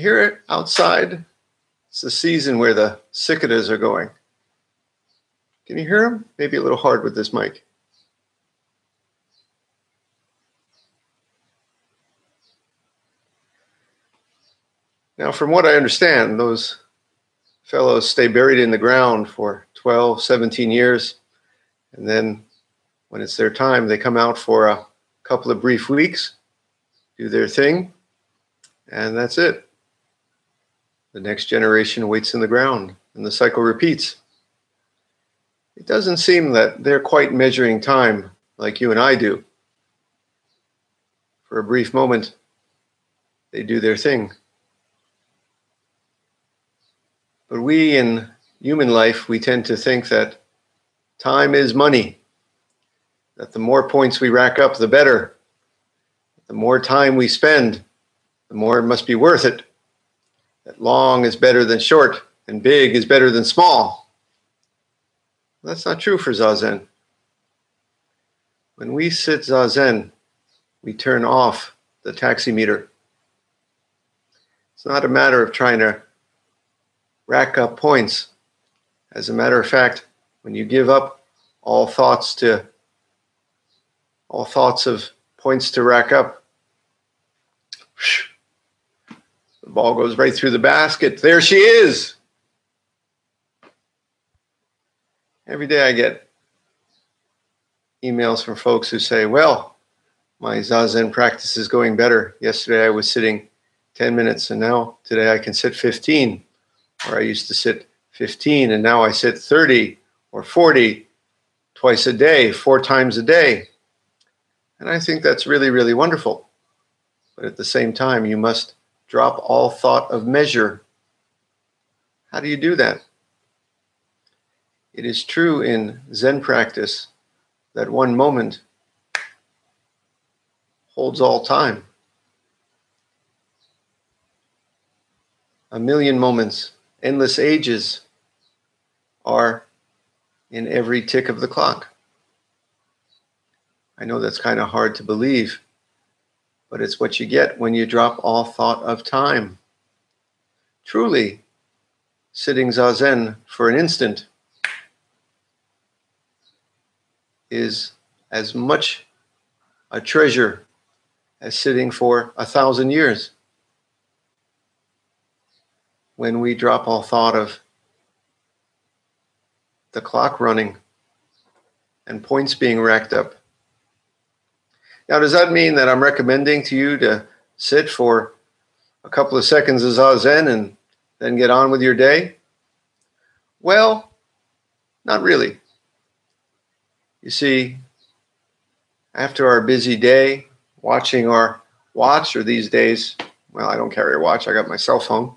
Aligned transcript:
Hear 0.00 0.20
it 0.20 0.40
outside? 0.48 1.24
It's 1.90 2.00
the 2.00 2.10
season 2.10 2.58
where 2.58 2.74
the 2.74 3.00
cicadas 3.12 3.70
are 3.70 3.78
going. 3.78 4.10
Can 5.66 5.78
you 5.78 5.86
hear 5.86 6.02
them? 6.02 6.24
Maybe 6.38 6.56
a 6.56 6.62
little 6.62 6.76
hard 6.76 7.04
with 7.04 7.14
this 7.14 7.32
mic. 7.32 7.64
Now, 15.16 15.30
from 15.30 15.50
what 15.50 15.66
I 15.66 15.74
understand, 15.74 16.40
those 16.40 16.78
fellows 17.62 18.08
stay 18.08 18.26
buried 18.26 18.58
in 18.58 18.70
the 18.70 18.78
ground 18.78 19.28
for 19.28 19.66
12, 19.74 20.22
17 20.22 20.70
years. 20.70 21.16
And 21.92 22.08
then 22.08 22.44
when 23.10 23.20
it's 23.20 23.36
their 23.36 23.50
time, 23.50 23.86
they 23.86 23.98
come 23.98 24.16
out 24.16 24.38
for 24.38 24.66
a 24.66 24.86
couple 25.22 25.50
of 25.52 25.60
brief 25.60 25.88
weeks, 25.88 26.34
do 27.16 27.28
their 27.28 27.46
thing, 27.46 27.92
and 28.90 29.16
that's 29.16 29.38
it. 29.38 29.69
The 31.12 31.20
next 31.20 31.46
generation 31.46 32.06
waits 32.06 32.34
in 32.34 32.40
the 32.40 32.46
ground, 32.46 32.94
and 33.14 33.26
the 33.26 33.32
cycle 33.32 33.62
repeats. 33.62 34.16
It 35.76 35.86
doesn't 35.86 36.18
seem 36.18 36.52
that 36.52 36.84
they're 36.84 37.00
quite 37.00 37.32
measuring 37.32 37.80
time 37.80 38.30
like 38.58 38.80
you 38.80 38.92
and 38.92 39.00
I 39.00 39.16
do. 39.16 39.44
For 41.48 41.58
a 41.58 41.64
brief 41.64 41.92
moment, 41.92 42.36
they 43.50 43.64
do 43.64 43.80
their 43.80 43.96
thing. 43.96 44.30
But 47.48 47.62
we 47.62 47.96
in 47.96 48.28
human 48.60 48.90
life, 48.90 49.28
we 49.28 49.40
tend 49.40 49.66
to 49.66 49.76
think 49.76 50.08
that 50.08 50.40
time 51.18 51.56
is 51.56 51.74
money, 51.74 52.20
that 53.36 53.50
the 53.52 53.58
more 53.58 53.88
points 53.88 54.20
we 54.20 54.28
rack 54.28 54.60
up, 54.60 54.76
the 54.76 54.86
better. 54.86 55.34
The 56.46 56.54
more 56.54 56.78
time 56.78 57.16
we 57.16 57.26
spend, 57.26 57.82
the 58.48 58.54
more 58.54 58.78
it 58.78 58.86
must 58.86 59.06
be 59.08 59.16
worth 59.16 59.44
it 59.44 59.64
that 60.64 60.80
long 60.80 61.24
is 61.24 61.36
better 61.36 61.64
than 61.64 61.78
short 61.78 62.22
and 62.48 62.62
big 62.62 62.94
is 62.94 63.04
better 63.04 63.30
than 63.30 63.44
small. 63.44 64.10
That's 65.62 65.86
not 65.86 66.00
true 66.00 66.18
for 66.18 66.32
Zazen. 66.32 66.86
When 68.76 68.92
we 68.94 69.10
sit 69.10 69.40
Zazen, 69.40 70.10
we 70.82 70.94
turn 70.94 71.24
off 71.24 71.76
the 72.02 72.12
taximeter. 72.12 72.88
It's 74.74 74.86
not 74.86 75.04
a 75.04 75.08
matter 75.08 75.42
of 75.42 75.52
trying 75.52 75.78
to 75.80 76.00
rack 77.26 77.58
up 77.58 77.76
points. 77.76 78.28
As 79.12 79.28
a 79.28 79.34
matter 79.34 79.60
of 79.60 79.68
fact, 79.68 80.06
when 80.42 80.54
you 80.54 80.64
give 80.64 80.88
up 80.88 81.22
all 81.62 81.86
thoughts 81.86 82.34
to 82.36 82.66
all 84.28 84.44
thoughts 84.44 84.86
of 84.86 85.10
points 85.36 85.70
to 85.72 85.82
rack 85.82 86.12
up, 86.12 86.42
the 89.70 89.74
ball 89.74 89.94
goes 89.94 90.18
right 90.18 90.34
through 90.34 90.50
the 90.50 90.58
basket. 90.58 91.22
There 91.22 91.40
she 91.40 91.58
is. 91.58 92.16
Every 95.46 95.68
day 95.68 95.88
I 95.88 95.92
get 95.92 96.28
emails 98.02 98.42
from 98.42 98.56
folks 98.56 98.90
who 98.90 98.98
say, 98.98 99.26
Well, 99.26 99.76
my 100.40 100.56
Zazen 100.56 101.12
practice 101.12 101.56
is 101.56 101.68
going 101.68 101.94
better. 101.94 102.34
Yesterday 102.40 102.84
I 102.84 102.90
was 102.90 103.08
sitting 103.08 103.46
10 103.94 104.16
minutes 104.16 104.50
and 104.50 104.58
now 104.58 104.98
today 105.04 105.32
I 105.32 105.38
can 105.38 105.54
sit 105.54 105.76
15. 105.76 106.42
Or 107.08 107.18
I 107.18 107.20
used 107.20 107.46
to 107.46 107.54
sit 107.54 107.88
15 108.10 108.72
and 108.72 108.82
now 108.82 109.04
I 109.04 109.12
sit 109.12 109.38
30 109.38 109.96
or 110.32 110.42
40 110.42 111.06
twice 111.76 112.08
a 112.08 112.12
day, 112.12 112.50
four 112.50 112.80
times 112.80 113.18
a 113.18 113.22
day. 113.22 113.68
And 114.80 114.90
I 114.90 114.98
think 114.98 115.22
that's 115.22 115.46
really, 115.46 115.70
really 115.70 115.94
wonderful. 115.94 116.48
But 117.36 117.44
at 117.44 117.56
the 117.56 117.64
same 117.64 117.92
time, 117.92 118.26
you 118.26 118.36
must 118.36 118.74
drop 119.10 119.40
all 119.42 119.68
thought 119.68 120.08
of 120.12 120.26
measure. 120.26 120.82
How 122.30 122.38
do 122.38 122.48
you 122.48 122.56
do 122.56 122.76
that? 122.76 123.02
It 124.94 125.04
is 125.04 125.24
true 125.24 125.62
in 125.62 126.00
Zen 126.14 126.40
practice 126.40 127.08
that 127.74 127.90
one 127.90 128.16
moment 128.16 128.62
holds 130.94 131.20
all 131.20 131.44
time. 131.44 131.84
A 135.72 135.80
million 135.80 136.18
moments, 136.18 136.72
endless 137.02 137.38
ages 137.38 138.02
are 139.24 139.66
in 140.52 140.68
every 140.68 141.02
tick 141.02 141.28
of 141.28 141.40
the 141.40 141.48
clock. 141.48 141.88
I 143.98 144.04
know 144.04 144.20
that's 144.20 144.40
kind 144.40 144.60
of 144.60 144.68
hard 144.68 144.94
to 144.96 145.02
believe 145.02 145.60
but 146.70 146.80
it's 146.80 147.00
what 147.00 147.18
you 147.18 147.26
get 147.26 147.58
when 147.58 147.74
you 147.74 147.84
drop 147.84 148.20
all 148.22 148.44
thought 148.44 148.82
of 148.84 149.04
time. 149.04 149.58
Truly, 150.84 151.42
sitting 152.32 152.68
zazen 152.68 153.36
for 153.46 153.68
an 153.68 153.78
instant 153.78 154.26
is 157.50 157.92
as 158.30 158.54
much 158.54 159.06
a 159.90 160.00
treasure 160.00 160.64
as 161.40 161.58
sitting 161.58 161.90
for 161.90 162.32
a 162.36 162.46
thousand 162.46 162.90
years. 162.90 163.32
When 166.14 166.40
we 166.40 166.54
drop 166.54 166.86
all 166.86 167.02
thought 167.02 167.34
of 167.34 167.58
the 169.92 170.00
clock 170.00 170.38
running 170.38 170.76
and 172.06 172.22
points 172.22 172.54
being 172.54 172.80
racked 172.80 173.12
up, 173.12 173.39
now, 175.10 175.18
does 175.18 175.32
that 175.32 175.50
mean 175.50 175.74
that 175.74 175.88
I'm 175.88 176.00
recommending 176.00 176.62
to 176.64 176.76
you 176.76 176.96
to 176.98 177.26
sit 177.56 177.90
for 177.90 178.32
a 179.02 179.10
couple 179.10 179.36
of 179.36 179.44
seconds 179.44 179.82
of 179.82 179.92
zazen 179.92 180.48
and 180.48 180.76
then 181.18 181.34
get 181.34 181.50
on 181.50 181.72
with 181.72 181.82
your 181.82 181.94
day? 181.94 182.36
Well, 183.60 184.12
not 185.04 185.22
really. 185.22 185.58
You 187.22 187.30
see, 187.30 187.78
after 189.12 189.48
our 189.48 189.60
busy 189.62 189.96
day, 189.96 190.46
watching 190.80 191.28
our 191.28 191.60
watch, 191.92 192.36
or 192.36 192.44
these 192.44 192.70
days, 192.70 193.16
well, 193.50 193.68
I 193.68 193.76
don't 193.76 193.90
carry 193.92 194.14
a 194.14 194.20
watch, 194.20 194.46
I 194.46 194.52
got 194.52 194.68
my 194.68 194.76
cell 194.76 195.00
phone 195.00 195.34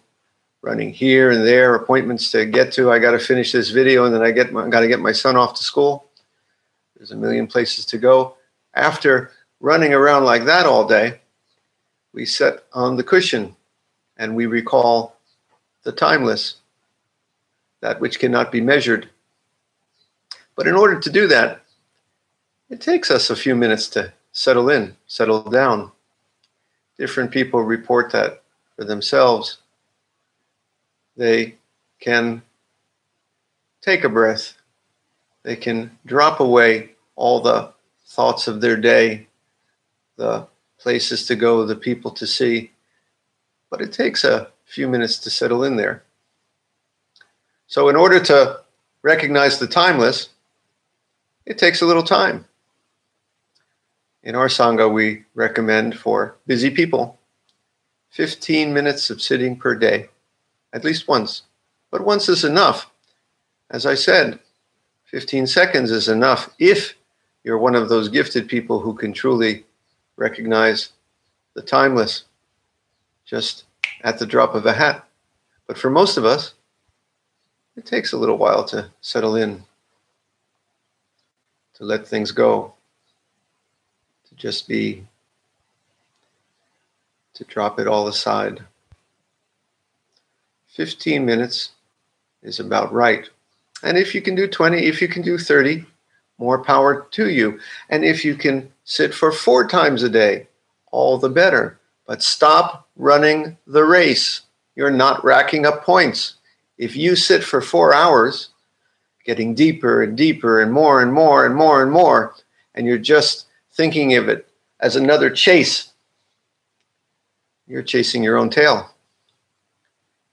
running 0.62 0.94
here 0.94 1.32
and 1.32 1.46
there, 1.46 1.74
appointments 1.74 2.30
to 2.32 2.46
get 2.46 2.72
to. 2.74 2.92
I 2.92 3.00
got 3.00 3.12
to 3.12 3.20
finish 3.20 3.52
this 3.52 3.72
video 3.72 4.06
and 4.06 4.14
then 4.14 4.22
I 4.22 4.30
get 4.30 4.54
got 4.54 4.82
to 4.82 4.88
get 4.88 5.00
my 5.00 5.12
son 5.12 5.36
off 5.36 5.56
to 5.56 5.64
school. 5.64 6.10
There's 6.96 7.12
a 7.12 7.18
million 7.18 7.48
places 7.48 7.86
to 7.88 7.98
go. 7.98 8.38
After 8.76 9.32
running 9.60 9.94
around 9.94 10.26
like 10.26 10.46
that 10.46 10.66
all 10.66 10.88
day, 10.88 11.20
we 12.14 12.26
sit 12.26 12.64
on 12.74 12.96
the 12.96 13.04
cushion 13.04 13.56
and 14.18 14.36
we 14.36 14.46
recall 14.46 15.18
the 15.84 15.92
timeless, 15.92 16.58
that 17.82 18.00
which 18.00 18.20
cannot 18.20 18.52
be 18.52 18.62
measured. 18.62 19.10
But 20.56 20.68
in 20.68 20.76
order 20.76 21.00
to 21.00 21.10
do 21.10 21.28
that, 21.28 21.64
it 22.70 22.82
takes 22.82 23.12
us 23.12 23.30
a 23.30 23.36
few 23.36 23.56
minutes 23.56 23.88
to 23.90 24.14
settle 24.32 24.70
in, 24.70 24.96
settle 25.08 25.44
down. 25.44 25.92
Different 26.98 27.32
people 27.32 27.62
report 27.62 28.12
that 28.12 28.44
for 28.76 28.86
themselves. 28.86 29.58
They 31.18 31.56
can 32.00 32.42
take 33.82 34.04
a 34.04 34.10
breath, 34.10 34.54
they 35.44 35.56
can 35.56 35.98
drop 36.06 36.40
away 36.40 36.92
all 37.16 37.42
the 37.42 37.74
thoughts 38.06 38.48
of 38.48 38.62
their 38.62 38.78
day 38.78 39.28
the 40.16 40.48
places 40.80 41.26
to 41.28 41.36
go, 41.36 41.66
the 41.66 41.76
people 41.76 42.12
to 42.12 42.28
see. 42.28 42.72
But 43.70 43.82
it 43.82 43.94
takes 43.94 44.24
a 44.24 44.50
few 44.66 44.88
minutes 44.88 45.18
to 45.20 45.30
settle 45.30 45.64
in 45.64 45.76
there. 45.76 46.04
So, 47.68 47.90
in 47.90 47.96
order 47.96 48.20
to 48.20 48.62
recognize 49.02 49.60
the 49.60 49.68
timeless, 49.68 50.30
it 51.46 51.58
takes 51.58 51.82
a 51.82 51.86
little 51.86 52.04
time. 52.04 52.46
In 54.24 54.36
our 54.36 54.48
Sangha, 54.48 54.92
we 54.92 55.24
recommend 55.36 55.98
for 55.98 56.38
busy 56.48 56.70
people 56.70 57.20
15 58.12 58.74
minutes 58.74 59.10
of 59.10 59.22
sitting 59.22 59.58
per 59.58 59.74
day, 59.76 60.08
at 60.72 60.84
least 60.84 61.08
once, 61.08 61.44
but 61.90 62.06
once 62.06 62.30
is 62.30 62.44
enough. 62.44 62.92
As 63.72 63.88
I 63.88 63.96
said, 63.96 64.40
15 65.06 65.48
seconds 65.48 65.90
is 65.90 66.08
enough 66.08 66.54
if 66.60 66.96
you're 67.44 67.58
one 67.58 67.76
of 67.76 67.90
those 67.90 68.10
gifted 68.10 68.48
people 68.48 68.80
who 68.80 68.94
can 68.94 69.14
truly 69.14 69.66
recognize 70.16 70.90
the 71.54 71.62
timeless 71.62 72.26
just 73.26 73.66
at 74.04 74.20
the 74.20 74.26
drop 74.26 74.56
of 74.56 74.66
a 74.66 74.74
hat. 74.74 75.08
But 75.68 75.78
for 75.78 75.90
most 75.90 76.18
of 76.18 76.26
us, 76.26 76.54
it 77.76 77.86
takes 77.86 78.14
a 78.14 78.18
little 78.18 78.38
while 78.38 78.64
to 78.66 78.90
settle 79.02 79.36
in, 79.36 79.64
to 81.76 81.84
let 81.84 82.08
things 82.08 82.32
go, 82.32 82.74
to 84.28 84.36
just 84.36 84.68
be, 84.68 85.06
to 87.34 87.44
drop 87.46 87.80
it 87.80 87.88
all 87.88 88.08
aside. 88.08 88.64
15 90.68 91.26
minutes 91.26 91.72
is 92.42 92.60
about 92.60 92.92
right. 92.94 93.30
And 93.82 93.98
if 93.98 94.14
you 94.14 94.22
can 94.22 94.36
do 94.36 94.48
20, 94.48 94.86
if 94.86 95.02
you 95.02 95.08
can 95.08 95.22
do 95.22 95.38
30, 95.38 95.86
more 96.38 96.64
power 96.64 97.08
to 97.12 97.30
you. 97.30 97.60
And 97.90 98.04
if 98.04 98.26
you 98.26 98.36
can 98.36 98.72
sit 98.86 99.14
for 99.14 99.32
four 99.32 99.68
times 99.68 100.04
a 100.04 100.10
day, 100.10 100.48
all 100.92 101.18
the 101.18 101.30
better. 101.30 101.80
But 102.06 102.22
stop 102.22 102.88
running 102.96 103.58
the 103.66 103.84
race. 103.84 104.42
You're 104.76 104.92
not 104.92 105.24
racking 105.24 105.66
up 105.66 105.84
points. 105.84 106.36
If 106.78 106.96
you 106.96 107.16
sit 107.16 107.44
for 107.44 107.62
four 107.62 107.94
hours, 107.94 108.50
getting 109.26 109.56
deeper 109.56 110.04
and 110.04 110.18
deeper 110.18 110.62
and 110.62 110.72
more 110.72 111.02
and 111.02 111.14
more 111.14 111.46
and 111.46 111.56
more 111.56 111.82
and 111.82 111.92
more, 111.92 112.36
and 112.76 112.86
you're 112.86 112.98
just 112.98 113.46
thinking 113.72 114.16
of 114.16 114.28
it 114.28 114.48
as 114.80 114.96
another 114.96 115.30
chase, 115.30 115.92
you're 117.68 117.84
chasing 117.84 118.24
your 118.24 118.38
own 118.38 118.50
tail. 118.50 118.90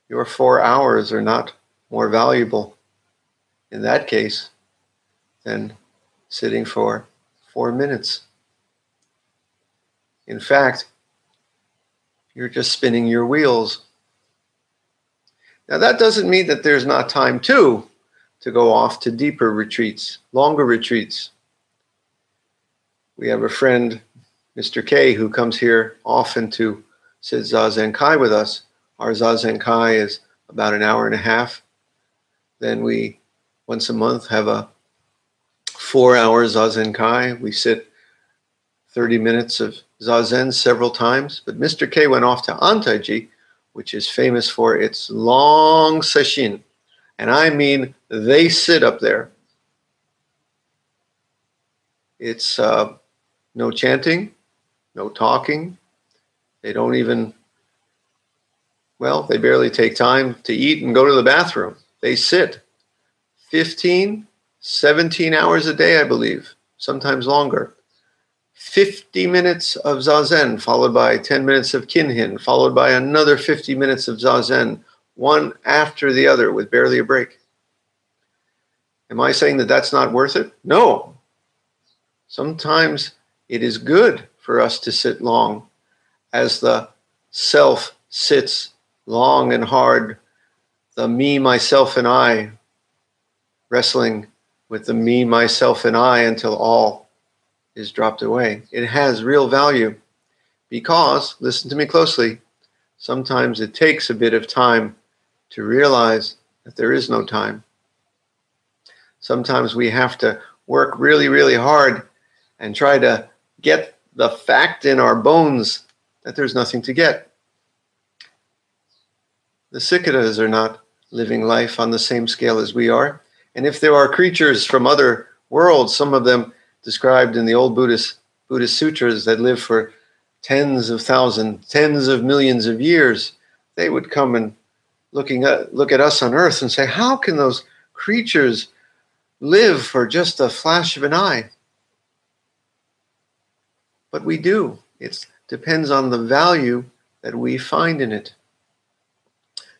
Your 0.08 0.24
four 0.24 0.60
hours 0.60 1.12
are 1.12 1.22
not 1.22 1.52
more 1.90 2.08
valuable 2.08 2.76
in 3.70 3.82
that 3.82 4.08
case 4.08 4.50
than 5.44 5.76
sitting 6.30 6.64
for 6.64 7.06
four 7.52 7.72
minutes. 7.72 8.22
In 10.26 10.40
fact, 10.40 10.86
you're 12.34 12.48
just 12.48 12.72
spinning 12.72 13.06
your 13.06 13.26
wheels. 13.26 13.82
Now, 15.68 15.78
that 15.78 15.98
doesn't 15.98 16.30
mean 16.30 16.46
that 16.46 16.62
there's 16.62 16.86
not 16.86 17.08
time 17.08 17.38
too 17.38 17.88
to 18.40 18.50
go 18.50 18.72
off 18.72 19.00
to 19.00 19.10
deeper 19.10 19.52
retreats, 19.52 20.18
longer 20.32 20.64
retreats. 20.64 21.30
We 23.16 23.28
have 23.28 23.42
a 23.42 23.48
friend, 23.48 24.00
Mr. 24.56 24.86
K, 24.86 25.12
who 25.12 25.28
comes 25.28 25.58
here 25.58 25.98
often 26.04 26.50
to 26.52 26.82
sit 27.20 27.42
Zazen 27.42 27.92
Kai 27.92 28.16
with 28.16 28.32
us. 28.32 28.62
Our 28.98 29.10
Zazen 29.10 29.60
Kai 29.60 29.96
is 29.96 30.20
about 30.48 30.74
an 30.74 30.82
hour 30.82 31.06
and 31.06 31.14
a 31.14 31.18
half. 31.18 31.62
Then 32.60 32.82
we, 32.82 33.18
once 33.66 33.90
a 33.90 33.94
month, 33.94 34.28
have 34.28 34.48
a 34.48 34.68
four 35.90 36.16
hours 36.16 36.54
Zazen 36.54 36.94
Kai. 36.94 37.32
We 37.34 37.50
sit 37.50 37.88
30 38.90 39.18
minutes 39.18 39.58
of 39.58 39.76
Zazen 40.00 40.54
several 40.54 40.90
times. 40.90 41.42
But 41.44 41.58
Mr. 41.58 41.90
K 41.90 42.06
went 42.06 42.24
off 42.24 42.44
to 42.44 42.54
Antaiji, 42.54 43.28
which 43.72 43.92
is 43.92 44.08
famous 44.08 44.48
for 44.48 44.76
its 44.76 45.10
long 45.10 46.00
sesshin. 46.00 46.60
And 47.18 47.28
I 47.28 47.50
mean, 47.50 47.92
they 48.08 48.48
sit 48.48 48.84
up 48.84 49.00
there. 49.00 49.30
It's 52.20 52.60
uh, 52.60 52.94
no 53.56 53.72
chanting, 53.72 54.32
no 54.94 55.08
talking. 55.08 55.76
They 56.62 56.72
don't 56.72 56.94
even, 56.94 57.34
well, 59.00 59.24
they 59.24 59.38
barely 59.38 59.70
take 59.70 59.96
time 59.96 60.36
to 60.44 60.54
eat 60.54 60.84
and 60.84 60.94
go 60.94 61.04
to 61.04 61.14
the 61.14 61.22
bathroom. 61.22 61.76
They 62.00 62.14
sit 62.14 62.60
15, 63.50 64.26
17 64.60 65.32
hours 65.32 65.66
a 65.66 65.74
day, 65.74 66.00
I 66.00 66.04
believe, 66.04 66.54
sometimes 66.76 67.26
longer. 67.26 67.74
50 68.54 69.26
minutes 69.26 69.76
of 69.76 69.98
zazen, 69.98 70.60
followed 70.60 70.92
by 70.92 71.16
10 71.16 71.46
minutes 71.46 71.72
of 71.72 71.86
kinhin, 71.86 72.38
followed 72.38 72.74
by 72.74 72.90
another 72.90 73.38
50 73.38 73.74
minutes 73.74 74.06
of 74.06 74.18
zazen, 74.18 74.84
one 75.14 75.54
after 75.64 76.12
the 76.12 76.26
other 76.26 76.52
with 76.52 76.70
barely 76.70 76.98
a 76.98 77.04
break. 77.04 77.38
Am 79.10 79.18
I 79.18 79.32
saying 79.32 79.56
that 79.56 79.68
that's 79.68 79.92
not 79.92 80.12
worth 80.12 80.36
it? 80.36 80.52
No. 80.62 81.16
Sometimes 82.28 83.12
it 83.48 83.62
is 83.62 83.78
good 83.78 84.28
for 84.38 84.60
us 84.60 84.78
to 84.80 84.92
sit 84.92 85.22
long 85.22 85.66
as 86.32 86.60
the 86.60 86.88
self 87.30 87.96
sits 88.10 88.74
long 89.06 89.52
and 89.52 89.64
hard, 89.64 90.18
the 90.94 91.08
me, 91.08 91.38
myself, 91.38 91.96
and 91.96 92.06
I, 92.06 92.52
wrestling 93.70 94.26
with 94.70 94.86
the 94.86 94.94
me, 94.94 95.24
myself, 95.24 95.84
and 95.84 95.96
I 95.96 96.20
until 96.20 96.56
all 96.56 97.10
is 97.74 97.92
dropped 97.92 98.22
away. 98.22 98.62
It 98.70 98.86
has 98.86 99.22
real 99.22 99.48
value 99.48 99.96
because, 100.70 101.34
listen 101.40 101.68
to 101.70 101.76
me 101.76 101.84
closely, 101.84 102.40
sometimes 102.96 103.60
it 103.60 103.74
takes 103.74 104.08
a 104.08 104.14
bit 104.14 104.32
of 104.32 104.46
time 104.46 104.96
to 105.50 105.64
realize 105.64 106.36
that 106.64 106.76
there 106.76 106.92
is 106.92 107.10
no 107.10 107.24
time. 107.24 107.64
Sometimes 109.18 109.74
we 109.74 109.90
have 109.90 110.16
to 110.18 110.40
work 110.68 110.94
really, 110.98 111.28
really 111.28 111.56
hard 111.56 112.08
and 112.60 112.74
try 112.74 112.96
to 112.96 113.28
get 113.60 113.98
the 114.14 114.30
fact 114.30 114.84
in 114.84 115.00
our 115.00 115.16
bones 115.16 115.84
that 116.22 116.36
there's 116.36 116.54
nothing 116.54 116.80
to 116.82 116.92
get. 116.92 117.32
The 119.72 119.80
cicadas 119.80 120.38
are 120.38 120.48
not 120.48 120.80
living 121.10 121.42
life 121.42 121.80
on 121.80 121.90
the 121.90 121.98
same 121.98 122.28
scale 122.28 122.58
as 122.58 122.72
we 122.72 122.88
are. 122.88 123.20
And 123.54 123.66
if 123.66 123.80
there 123.80 123.94
are 123.94 124.08
creatures 124.08 124.64
from 124.64 124.86
other 124.86 125.28
worlds, 125.48 125.94
some 125.94 126.14
of 126.14 126.24
them 126.24 126.52
described 126.82 127.36
in 127.36 127.46
the 127.46 127.54
old 127.54 127.74
Buddhist 127.74 128.18
Buddhist 128.48 128.76
sutras 128.76 129.24
that 129.26 129.40
live 129.40 129.60
for 129.60 129.92
tens 130.42 130.90
of 130.90 131.02
thousands, 131.02 131.68
tens 131.68 132.08
of 132.08 132.24
millions 132.24 132.66
of 132.66 132.80
years, 132.80 133.32
they 133.76 133.88
would 133.88 134.10
come 134.10 134.34
and 134.34 134.54
looking 135.12 135.44
at 135.44 135.74
look 135.74 135.92
at 135.92 136.00
us 136.00 136.22
on 136.22 136.34
earth 136.34 136.62
and 136.62 136.70
say, 136.70 136.86
how 136.86 137.16
can 137.16 137.36
those 137.36 137.64
creatures 137.92 138.68
live 139.40 139.84
for 139.84 140.06
just 140.06 140.40
a 140.40 140.48
flash 140.48 140.96
of 140.96 141.02
an 141.02 141.14
eye? 141.14 141.50
But 144.10 144.24
we 144.24 144.38
do. 144.38 144.78
It 144.98 145.26
depends 145.48 145.90
on 145.90 146.10
the 146.10 146.18
value 146.18 146.84
that 147.22 147.34
we 147.34 147.58
find 147.58 148.00
in 148.00 148.12
it. 148.12 148.34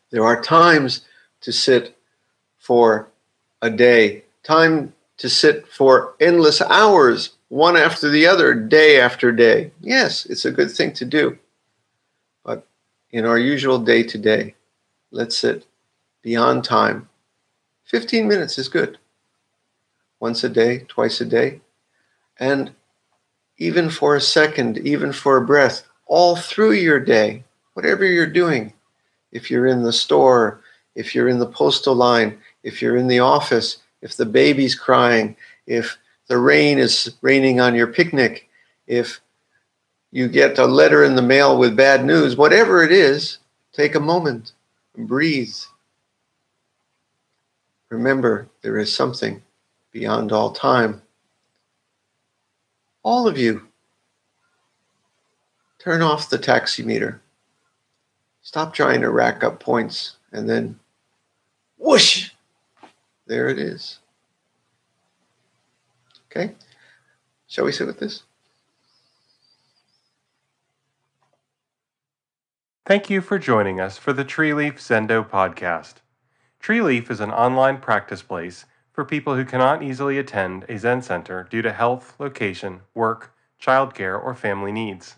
There 0.09 0.25
are 0.25 0.41
times 0.41 1.05
to 1.41 1.51
sit 1.51 1.97
for 2.57 3.10
a 3.61 3.69
day, 3.69 4.23
time 4.43 4.93
to 5.17 5.29
sit 5.29 5.67
for 5.67 6.15
endless 6.19 6.61
hours, 6.61 7.31
one 7.49 7.77
after 7.77 8.09
the 8.09 8.25
other, 8.25 8.53
day 8.53 8.99
after 8.99 9.31
day. 9.31 9.71
Yes, 9.81 10.25
it's 10.25 10.45
a 10.45 10.51
good 10.51 10.71
thing 10.71 10.93
to 10.93 11.05
do. 11.05 11.37
But 12.43 12.65
in 13.11 13.25
our 13.25 13.37
usual 13.37 13.77
day 13.79 14.03
to 14.03 14.17
day, 14.17 14.55
let's 15.11 15.37
sit 15.37 15.65
beyond 16.21 16.63
time. 16.63 17.07
15 17.85 18.27
minutes 18.27 18.57
is 18.57 18.69
good. 18.69 18.97
Once 20.19 20.43
a 20.43 20.49
day, 20.49 20.85
twice 20.87 21.19
a 21.21 21.25
day. 21.25 21.61
And 22.39 22.71
even 23.57 23.89
for 23.89 24.15
a 24.15 24.21
second, 24.21 24.79
even 24.79 25.13
for 25.13 25.37
a 25.37 25.45
breath, 25.45 25.87
all 26.07 26.35
through 26.35 26.71
your 26.73 26.99
day, 26.99 27.43
whatever 27.73 28.05
you're 28.05 28.25
doing. 28.25 28.73
If 29.31 29.51
you're 29.51 29.67
in 29.67 29.83
the 29.83 29.93
store, 29.93 30.61
if 30.95 31.13
you're 31.13 31.29
in 31.29 31.39
the 31.39 31.45
postal 31.45 31.95
line, 31.95 32.39
if 32.63 32.81
you're 32.81 32.97
in 32.97 33.07
the 33.07 33.19
office, 33.19 33.77
if 34.01 34.15
the 34.17 34.25
baby's 34.25 34.75
crying, 34.75 35.35
if 35.67 35.97
the 36.27 36.37
rain 36.37 36.77
is 36.77 37.13
raining 37.21 37.59
on 37.59 37.75
your 37.75 37.87
picnic, 37.87 38.49
if 38.87 39.21
you 40.11 40.27
get 40.27 40.57
a 40.57 40.65
letter 40.65 41.03
in 41.03 41.15
the 41.15 41.21
mail 41.21 41.57
with 41.57 41.75
bad 41.75 42.05
news, 42.05 42.35
whatever 42.35 42.83
it 42.83 42.91
is, 42.91 43.37
take 43.73 43.95
a 43.95 43.99
moment 43.99 44.53
and 44.95 45.07
breathe. 45.07 45.55
Remember, 47.89 48.47
there 48.61 48.77
is 48.77 48.93
something 48.93 49.41
beyond 49.91 50.31
all 50.31 50.51
time. 50.51 51.01
All 53.03 53.27
of 53.27 53.37
you, 53.37 53.67
turn 55.79 56.01
off 56.01 56.29
the 56.29 56.37
taximeter. 56.37 57.19
Stop 58.41 58.73
trying 58.73 59.01
to 59.01 59.09
rack 59.09 59.43
up 59.43 59.59
points 59.59 60.17
and 60.31 60.49
then 60.49 60.79
whoosh, 61.77 62.31
there 63.31 63.47
it 63.47 63.57
is. 63.57 63.99
Okay? 66.29 66.53
Shall 67.47 67.63
we 67.63 67.71
sit 67.71 67.87
with 67.87 67.97
this? 67.97 68.23
Thank 72.85 73.09
you 73.09 73.21
for 73.21 73.39
joining 73.39 73.79
us 73.79 73.97
for 73.97 74.11
the 74.11 74.25
Tree 74.25 74.53
Leaf 74.53 74.79
Zendo 74.79 75.25
podcast. 75.25 75.95
Tree 76.59 76.81
Leaf 76.81 77.09
is 77.09 77.21
an 77.21 77.31
online 77.31 77.77
practice 77.77 78.21
place 78.21 78.65
for 78.91 79.05
people 79.05 79.37
who 79.37 79.45
cannot 79.45 79.81
easily 79.81 80.17
attend 80.17 80.65
a 80.67 80.77
Zen 80.77 81.01
center 81.01 81.47
due 81.49 81.61
to 81.61 81.71
health, 81.71 82.15
location, 82.19 82.81
work, 82.93 83.33
childcare, 83.61 84.21
or 84.21 84.35
family 84.35 84.73
needs. 84.73 85.15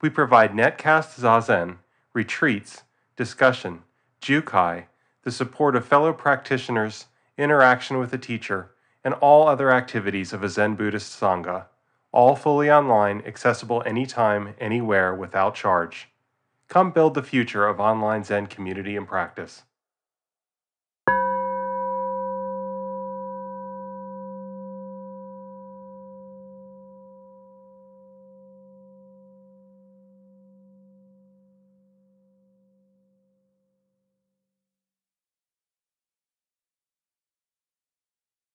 We 0.00 0.08
provide 0.08 0.52
netcast 0.52 1.18
zazen, 1.18 1.78
retreats, 2.14 2.84
discussion, 3.16 3.82
jukai, 4.22 4.84
the 5.24 5.32
support 5.32 5.74
of 5.74 5.84
fellow 5.84 6.12
practitioners, 6.12 7.06
interaction 7.40 7.98
with 7.98 8.12
a 8.12 8.18
teacher, 8.18 8.70
and 9.02 9.14
all 9.14 9.48
other 9.48 9.72
activities 9.72 10.32
of 10.32 10.44
a 10.44 10.48
Zen 10.48 10.76
Buddhist 10.76 11.18
Sangha, 11.18 11.66
all 12.12 12.36
fully 12.36 12.70
online, 12.70 13.22
accessible 13.26 13.82
anytime, 13.86 14.54
anywhere, 14.58 15.14
without 15.14 15.54
charge. 15.54 16.08
Come 16.68 16.90
build 16.90 17.14
the 17.14 17.22
future 17.22 17.66
of 17.66 17.80
online 17.80 18.24
Zen 18.24 18.46
community 18.46 18.96
and 18.96 19.08
practice. 19.08 19.62